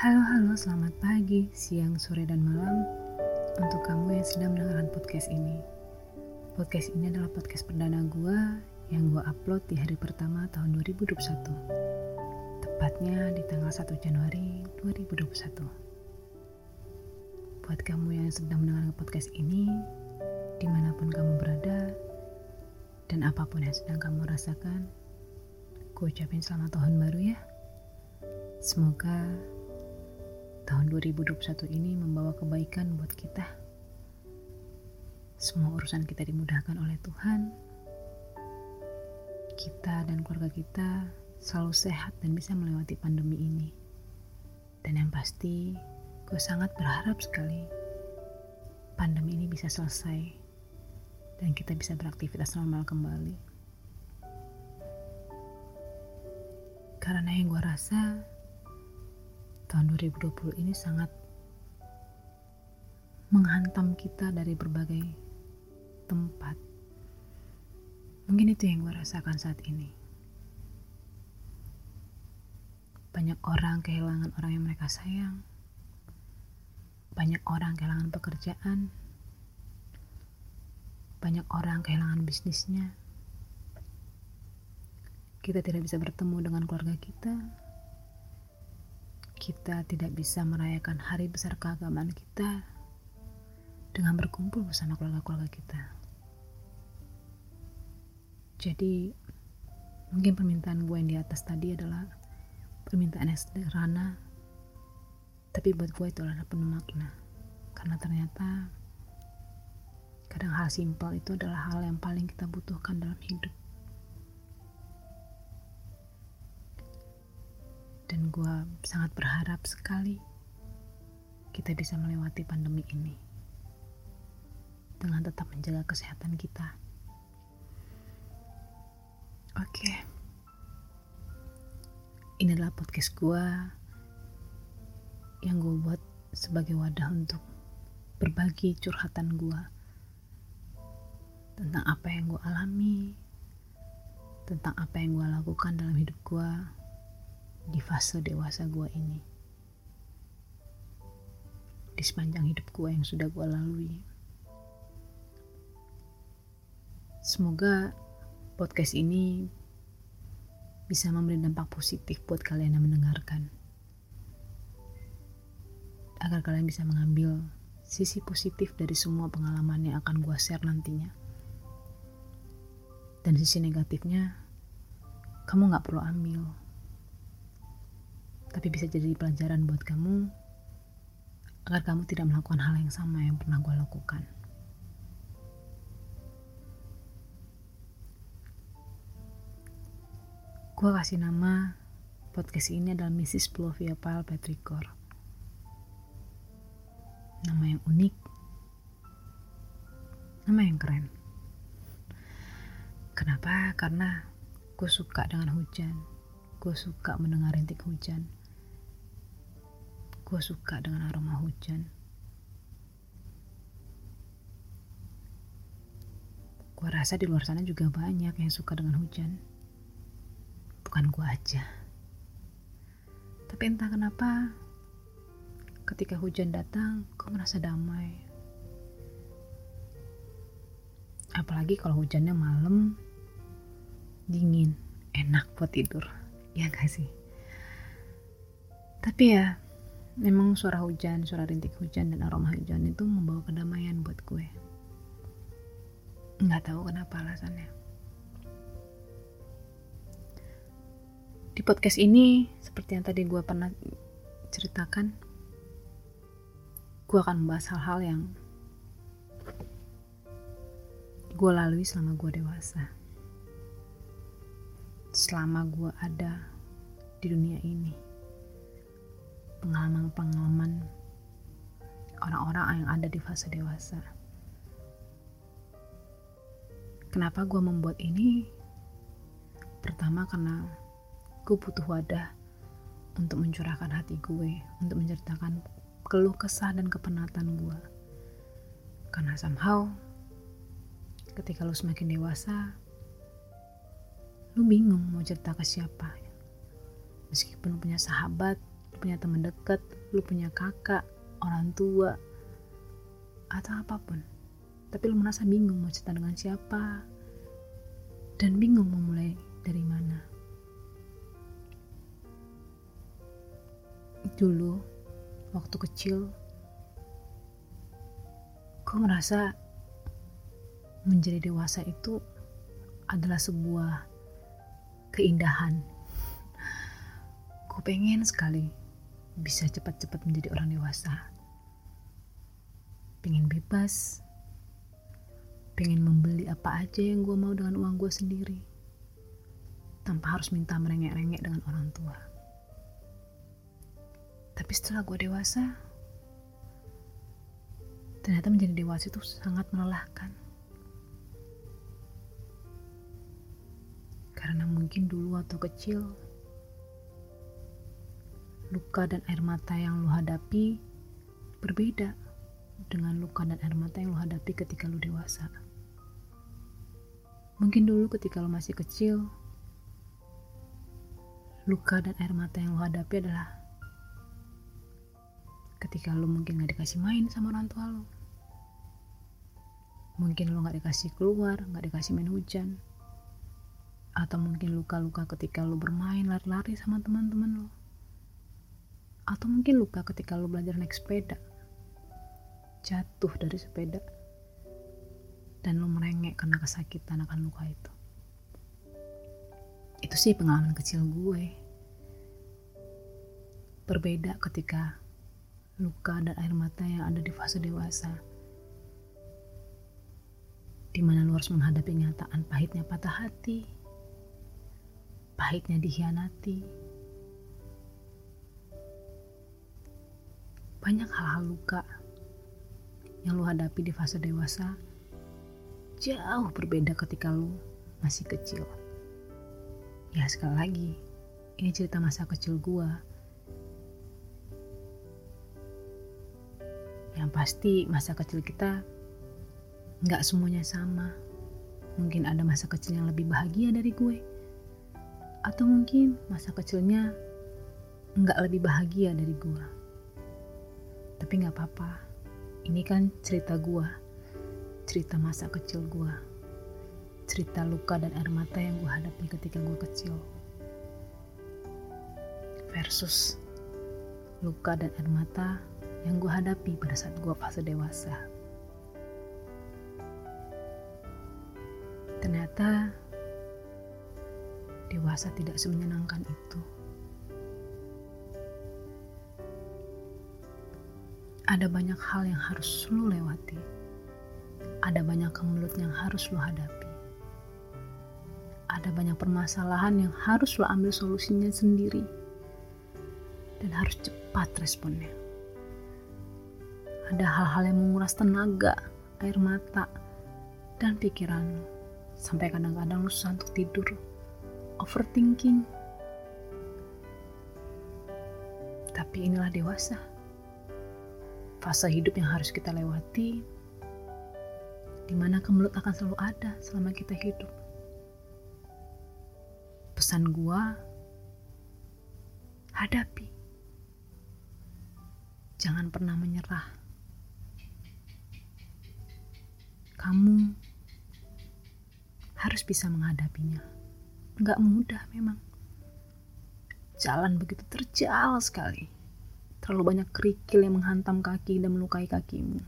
[0.00, 2.88] Halo halo, selamat pagi, siang, sore, dan malam
[3.60, 5.60] untuk kamu yang sedang mendengarkan podcast ini.
[6.56, 8.38] Podcast ini adalah podcast perdana gue
[8.88, 11.20] yang gue upload di hari pertama tahun 2021.
[12.64, 15.68] Tepatnya di tanggal 1 Januari 2021.
[17.60, 19.68] Buat kamu yang sedang mendengarkan podcast ini,
[20.56, 21.92] di mana pun kamu berada,
[23.04, 24.88] dan apa pun yang sedang kamu rasakan,
[25.92, 27.38] gue ucapin selamat tahun baru ya.
[28.64, 29.28] Semoga
[30.70, 33.42] tahun 2021 ini membawa kebaikan buat kita.
[35.34, 37.50] Semua urusan kita dimudahkan oleh Tuhan.
[39.58, 41.10] Kita dan keluarga kita
[41.42, 43.74] selalu sehat dan bisa melewati pandemi ini.
[44.86, 45.74] Dan yang pasti,
[46.30, 47.66] gue sangat berharap sekali
[48.94, 50.22] pandemi ini bisa selesai
[51.42, 53.34] dan kita bisa beraktivitas normal kembali.
[57.02, 58.22] Karena yang gue rasa
[59.70, 61.06] tahun 2020 ini sangat
[63.30, 65.06] menghantam kita dari berbagai
[66.10, 66.58] tempat.
[68.26, 69.94] Mungkin itu yang gue rasakan saat ini.
[73.14, 75.46] Banyak orang kehilangan orang yang mereka sayang.
[77.14, 78.90] Banyak orang kehilangan pekerjaan.
[81.22, 82.90] Banyak orang kehilangan bisnisnya.
[85.46, 87.38] Kita tidak bisa bertemu dengan keluarga kita,
[89.40, 92.60] kita tidak bisa merayakan hari besar keagamaan kita
[93.96, 95.80] dengan berkumpul bersama keluarga-keluarga kita.
[98.60, 99.16] Jadi,
[100.12, 102.04] mungkin permintaan gue yang di atas tadi adalah
[102.84, 104.20] permintaan yang sederhana,
[105.56, 107.08] tapi buat gue itu adalah penuh makna.
[107.72, 108.68] Karena ternyata
[110.28, 113.59] kadang hal simpel itu adalah hal yang paling kita butuhkan dalam hidup.
[118.30, 118.54] Dan gue
[118.86, 120.22] sangat berharap sekali
[121.50, 123.18] kita bisa melewati pandemi ini
[125.02, 126.78] dengan tetap menjaga kesehatan kita.
[129.58, 129.90] Oke,
[132.38, 133.44] ini adalah podcast gue
[135.42, 135.98] yang gue buat
[136.30, 137.42] sebagai wadah untuk
[138.22, 139.62] berbagi curhatan gue
[141.58, 143.10] tentang apa yang gue alami,
[144.46, 146.78] tentang apa yang gue lakukan dalam hidup gue
[147.70, 149.20] di fase dewasa gue ini.
[151.94, 153.94] Di sepanjang hidup gue yang sudah gue lalui.
[157.22, 157.94] Semoga
[158.58, 159.46] podcast ini
[160.90, 163.46] bisa memberi dampak positif buat kalian yang mendengarkan.
[166.18, 167.38] Agar kalian bisa mengambil
[167.86, 171.14] sisi positif dari semua pengalaman yang akan gue share nantinya.
[173.22, 174.34] Dan sisi negatifnya,
[175.46, 176.59] kamu gak perlu ambil
[178.50, 180.26] tapi bisa jadi pelajaran buat kamu
[181.70, 184.22] agar kamu tidak melakukan hal yang sama yang pernah gue lakukan.
[190.74, 191.76] Gue kasih nama
[192.34, 193.52] podcast ini adalah Mrs.
[193.54, 194.82] Plovia Pal Petricor.
[197.46, 198.14] Nama yang unik,
[200.50, 201.06] nama yang keren.
[203.14, 203.76] Kenapa?
[203.76, 204.24] Karena
[204.74, 205.94] gue suka dengan hujan.
[206.60, 208.39] Gue suka mendengar rintik hujan
[210.30, 211.90] Gue suka dengan aroma hujan.
[216.78, 219.42] Gue rasa di luar sana juga banyak yang suka dengan hujan.
[220.86, 221.66] Bukan gue aja.
[223.50, 224.54] Tapi entah kenapa,
[225.82, 228.14] ketika hujan datang, gue merasa damai.
[231.34, 232.94] Apalagi kalau hujannya malam,
[234.30, 234.78] dingin,
[235.10, 236.06] enak buat tidur.
[236.54, 237.10] Ya gak sih?
[239.02, 239.58] Tapi ya,
[240.18, 244.46] Memang suara hujan, suara rintik hujan dan aroma hujan itu membawa kedamaian buat gue.
[246.42, 247.68] Nggak tahu kenapa alasannya.
[251.54, 253.70] Di podcast ini, seperti yang tadi gue pernah
[254.50, 255.14] ceritakan,
[257.06, 258.20] gue akan membahas hal-hal yang
[261.38, 262.82] gue lalui selama gue dewasa.
[265.14, 266.50] Selama gue ada
[267.22, 268.09] di dunia ini
[269.60, 270.84] pengalaman-pengalaman
[272.20, 274.00] orang-orang yang ada di fase dewasa.
[277.10, 278.46] Kenapa gue membuat ini?
[279.82, 280.62] Pertama karena
[281.42, 282.30] gue butuh wadah
[283.18, 285.58] untuk mencurahkan hati gue, untuk menceritakan
[286.06, 287.78] keluh kesah dan kepenatan gue.
[289.10, 289.90] Karena somehow
[291.34, 292.78] ketika lu semakin dewasa,
[294.54, 296.14] lu bingung mau cerita ke siapa.
[297.30, 298.58] Meskipun punya sahabat,
[299.00, 299.80] punya teman dekat,
[300.12, 301.02] lu punya kakak,
[301.40, 302.20] orang tua,
[303.48, 304.20] atau apa pun.
[304.92, 307.00] Tapi lu merasa bingung mau cerita dengan siapa,
[308.36, 309.32] dan bingung mau mulai
[309.64, 310.20] dari mana.
[314.36, 314.76] Dulu,
[315.56, 316.28] waktu kecil,
[318.84, 319.56] gue merasa
[321.08, 322.20] menjadi dewasa itu
[323.08, 324.04] adalah sebuah
[325.16, 325.80] keindahan.
[327.70, 328.79] Gue pengen sekali
[329.40, 331.12] bisa cepat-cepat menjadi orang dewasa.
[333.24, 334.20] Pengen bebas,
[335.76, 338.60] pengen membeli apa aja yang gue mau dengan uang gue sendiri,
[340.04, 342.16] tanpa harus minta merengek-rengek dengan orang tua.
[344.56, 345.72] Tapi setelah gue dewasa,
[348.20, 350.28] ternyata menjadi dewasa itu sangat melelahkan.
[354.36, 356.12] Karena mungkin dulu waktu kecil,
[358.70, 360.78] luka dan air mata yang lu hadapi
[361.58, 362.14] berbeda
[362.86, 365.50] dengan luka dan air mata yang lu hadapi ketika lu dewasa.
[367.58, 369.26] Mungkin dulu ketika lu masih kecil,
[371.66, 373.58] luka dan air mata yang lu hadapi adalah
[375.82, 378.06] ketika lu mungkin gak dikasih main sama orang tua lu.
[380.22, 382.78] Mungkin lu gak dikasih keluar, gak dikasih main hujan,
[384.14, 387.79] atau mungkin luka-luka ketika lu bermain lari-lari sama teman-teman lu
[389.30, 391.38] atau mungkin luka ketika lu belajar naik sepeda.
[392.82, 394.02] Jatuh dari sepeda.
[395.62, 397.92] Dan lu merengek karena kesakitan akan luka itu.
[400.02, 401.54] Itu sih pengalaman kecil gue.
[403.86, 404.98] Berbeda ketika
[405.78, 408.10] luka dan air mata yang ada di fase dewasa.
[410.90, 413.62] Di mana lu harus menghadapi kenyataan pahitnya patah hati,
[415.38, 416.89] pahitnya dikhianati.
[420.80, 421.84] Banyak hal-hal luka
[423.28, 424.80] yang lu hadapi di fase dewasa
[426.00, 427.52] jauh berbeda ketika lu
[428.00, 428.64] masih kecil.
[430.16, 430.90] Ya sekali lagi,
[431.60, 432.88] ini cerita masa kecil gua.
[437.12, 438.80] Yang pasti masa kecil kita
[440.00, 441.12] nggak semuanya sama.
[442.00, 444.24] Mungkin ada masa kecil yang lebih bahagia dari gue
[445.44, 447.12] atau mungkin masa kecilnya
[448.16, 449.79] nggak lebih bahagia dari gua.
[451.20, 451.90] Tapi nggak apa-apa.
[452.64, 453.84] Ini kan cerita gua,
[454.88, 456.16] cerita masa kecil gua,
[457.28, 460.16] cerita luka dan air mata yang gua hadapi ketika gua kecil.
[462.72, 463.36] Versus
[464.40, 465.60] luka dan air mata
[466.08, 468.16] yang gua hadapi pada saat gua fase dewasa.
[472.20, 472.92] Ternyata
[474.88, 476.79] dewasa tidak semenyenangkan itu.
[481.50, 483.58] Ada banyak hal yang harus lu lewati.
[484.86, 486.86] Ada banyak kemelut yang harus lu hadapi.
[488.70, 492.06] Ada banyak permasalahan yang harus lu ambil solusinya sendiri.
[493.58, 495.10] Dan harus cepat responnya.
[497.10, 498.78] Ada hal-hal yang menguras tenaga,
[499.18, 499.90] air mata,
[500.78, 501.66] dan pikiran lu.
[502.14, 503.98] Sampai kadang-kadang lu susah untuk tidur
[504.78, 505.66] overthinking.
[508.94, 509.98] Tapi inilah dewasa.
[511.60, 513.44] Fase hidup yang harus kita lewati,
[515.04, 517.52] di mana kemelut akan selalu ada selama kita hidup.
[519.92, 520.72] Pesan gua,
[522.72, 523.28] hadapi.
[525.60, 526.64] Jangan pernah menyerah.
[530.00, 530.56] Kamu
[532.40, 533.60] harus bisa menghadapinya
[534.40, 535.36] nggak mudah memang.
[536.96, 538.88] Jalan begitu terjal sekali.
[539.60, 542.60] Terlalu banyak kerikil yang menghantam kaki dan melukai kakimu.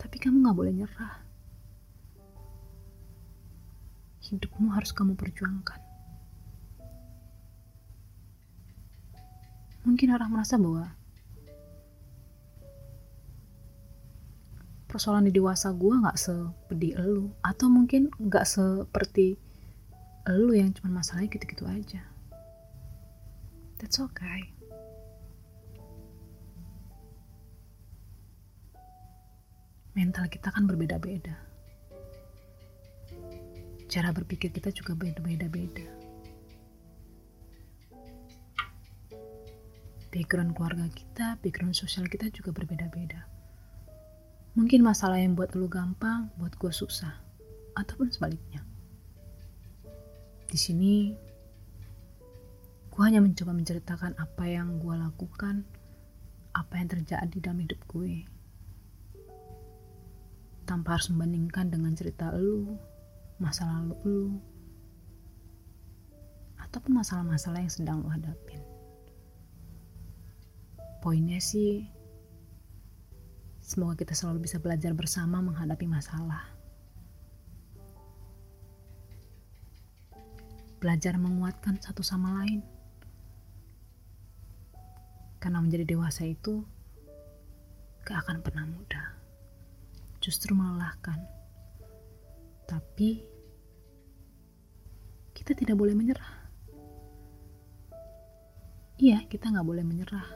[0.00, 1.14] Tapi kamu nggak boleh nyerah.
[4.24, 5.80] Hidupmu harus kamu perjuangkan.
[9.84, 10.92] Mungkin orang merasa bahwa
[14.90, 19.38] persoalan di dewasa gue nggak sepedi elu atau mungkin nggak seperti
[20.26, 22.02] elu yang cuma masalahnya gitu-gitu aja
[23.80, 24.52] that's okay
[29.96, 31.34] mental kita kan berbeda-beda
[33.88, 35.88] cara berpikir kita juga beda-beda
[40.12, 43.40] background keluarga kita background sosial kita juga berbeda-beda
[44.58, 47.14] Mungkin masalah yang buat lu gampang, buat gue susah.
[47.78, 48.66] Ataupun sebaliknya.
[50.50, 51.14] Di sini,
[53.00, 55.64] gue hanya mencoba menceritakan apa yang gue lakukan
[56.52, 58.28] apa yang terjadi dalam hidup gue.
[60.68, 62.76] Tanpa harus membandingkan dengan cerita lu
[63.40, 64.24] masa lalu lu
[66.60, 68.60] ataupun masalah-masalah yang sedang lu hadapin.
[71.00, 71.88] Poinnya sih
[73.64, 76.52] semoga kita selalu bisa belajar bersama menghadapi masalah.
[80.84, 82.60] Belajar menguatkan satu sama lain
[85.40, 86.62] karena menjadi dewasa itu
[88.04, 89.16] gak akan pernah mudah.
[90.20, 91.16] Justru melelahkan.
[92.68, 93.24] Tapi
[95.32, 96.36] kita tidak boleh menyerah.
[99.00, 100.28] Iya kita nggak boleh menyerah.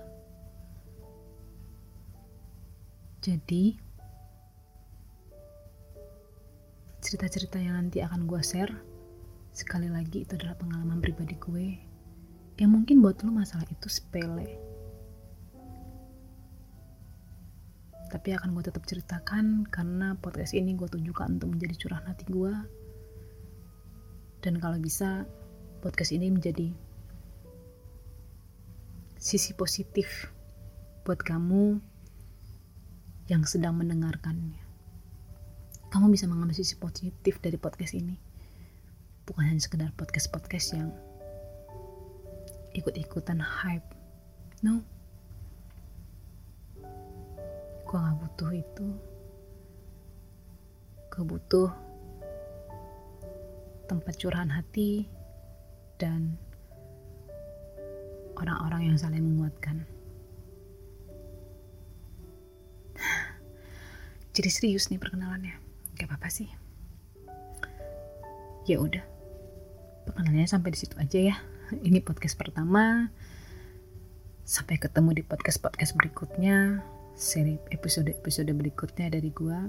[3.21, 3.77] Jadi
[7.05, 8.73] cerita-cerita yang nanti akan gue share
[9.53, 11.69] sekali lagi itu adalah pengalaman pribadi gue.
[12.57, 14.74] Yang mungkin buat lo masalah itu sepele
[18.15, 22.55] tapi akan gue tetap ceritakan karena podcast ini gue tunjukkan untuk menjadi curahan hati gue
[24.39, 25.27] dan kalau bisa
[25.83, 26.71] podcast ini menjadi
[29.19, 30.31] sisi positif
[31.03, 31.81] buat kamu
[33.33, 34.61] yang sedang mendengarkannya.
[35.89, 38.21] Kamu bisa mengambil sisi positif dari podcast ini.
[39.25, 40.93] Bukan hanya sekedar podcast-podcast yang
[42.77, 43.89] ikut-ikutan hype.
[44.61, 44.94] No
[47.85, 48.87] gue gak butuh itu.
[51.13, 51.71] Gue butuh
[53.85, 55.05] tempat curahan hati
[56.01, 56.35] dan
[58.41, 59.85] orang-orang yang saling menguatkan.
[64.35, 65.55] Jadi serius nih perkenalannya.
[65.95, 66.49] Gak apa-apa sih.
[68.65, 69.05] Ya udah.
[70.09, 71.37] Perkenalannya sampai di situ aja ya.
[71.71, 73.13] Ini podcast pertama.
[74.45, 79.63] Sampai ketemu di podcast podcast berikutnya seri episode-episode berikutnya dari gua.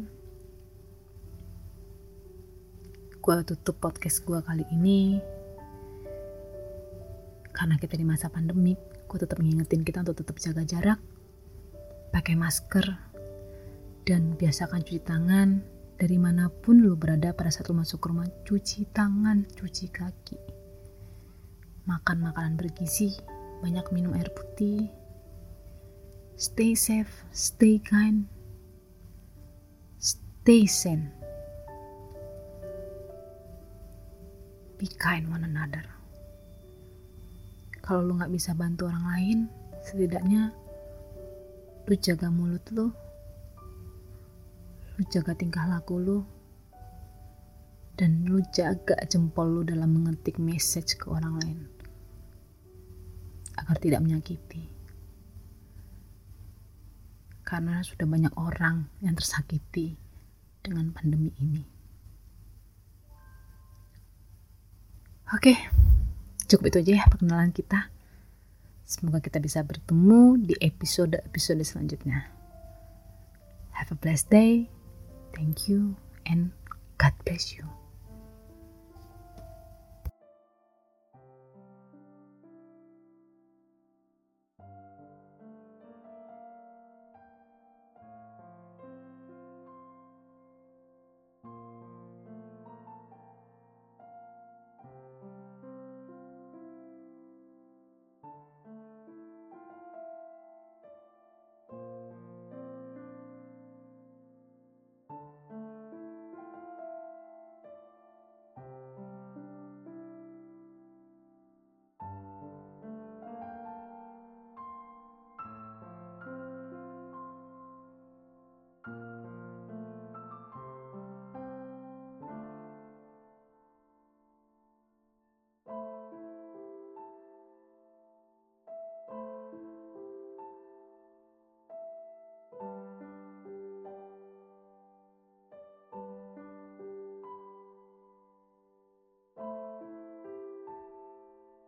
[3.22, 5.22] Gua tutup podcast gua kali ini
[7.54, 8.74] karena kita di masa pandemi.
[9.06, 11.00] Gua tetap ngingetin kita untuk tetap jaga jarak,
[12.10, 12.86] pakai masker,
[14.10, 15.62] dan biasakan cuci tangan
[16.02, 18.26] dari mana pun lu berada pada saat lu masuk rumah.
[18.42, 20.42] Cuci tangan, cuci kaki,
[21.86, 23.14] makan makanan bergizi,
[23.62, 24.90] banyak minum air putih,
[26.36, 28.28] Stay safe, stay kind,
[29.96, 31.08] stay sane.
[34.76, 35.88] Be kind one another.
[37.80, 39.40] Kalau lu nggak bisa bantu orang lain,
[39.88, 40.52] setidaknya
[41.88, 42.92] lu jaga mulut lu,
[45.00, 46.20] lu jaga tingkah laku lu,
[47.96, 51.60] dan lu jaga jempol lu dalam mengetik message ke orang lain
[53.56, 54.75] agar tidak menyakiti
[57.46, 59.94] karena sudah banyak orang yang tersakiti
[60.66, 61.62] dengan pandemi ini.
[65.30, 65.54] Oke,
[66.50, 67.94] cukup itu aja ya perkenalan kita.
[68.86, 72.30] Semoga kita bisa bertemu di episode-episode selanjutnya.
[73.74, 74.70] Have a blessed day.
[75.34, 75.98] Thank you
[76.30, 76.54] and
[77.02, 77.85] God bless you.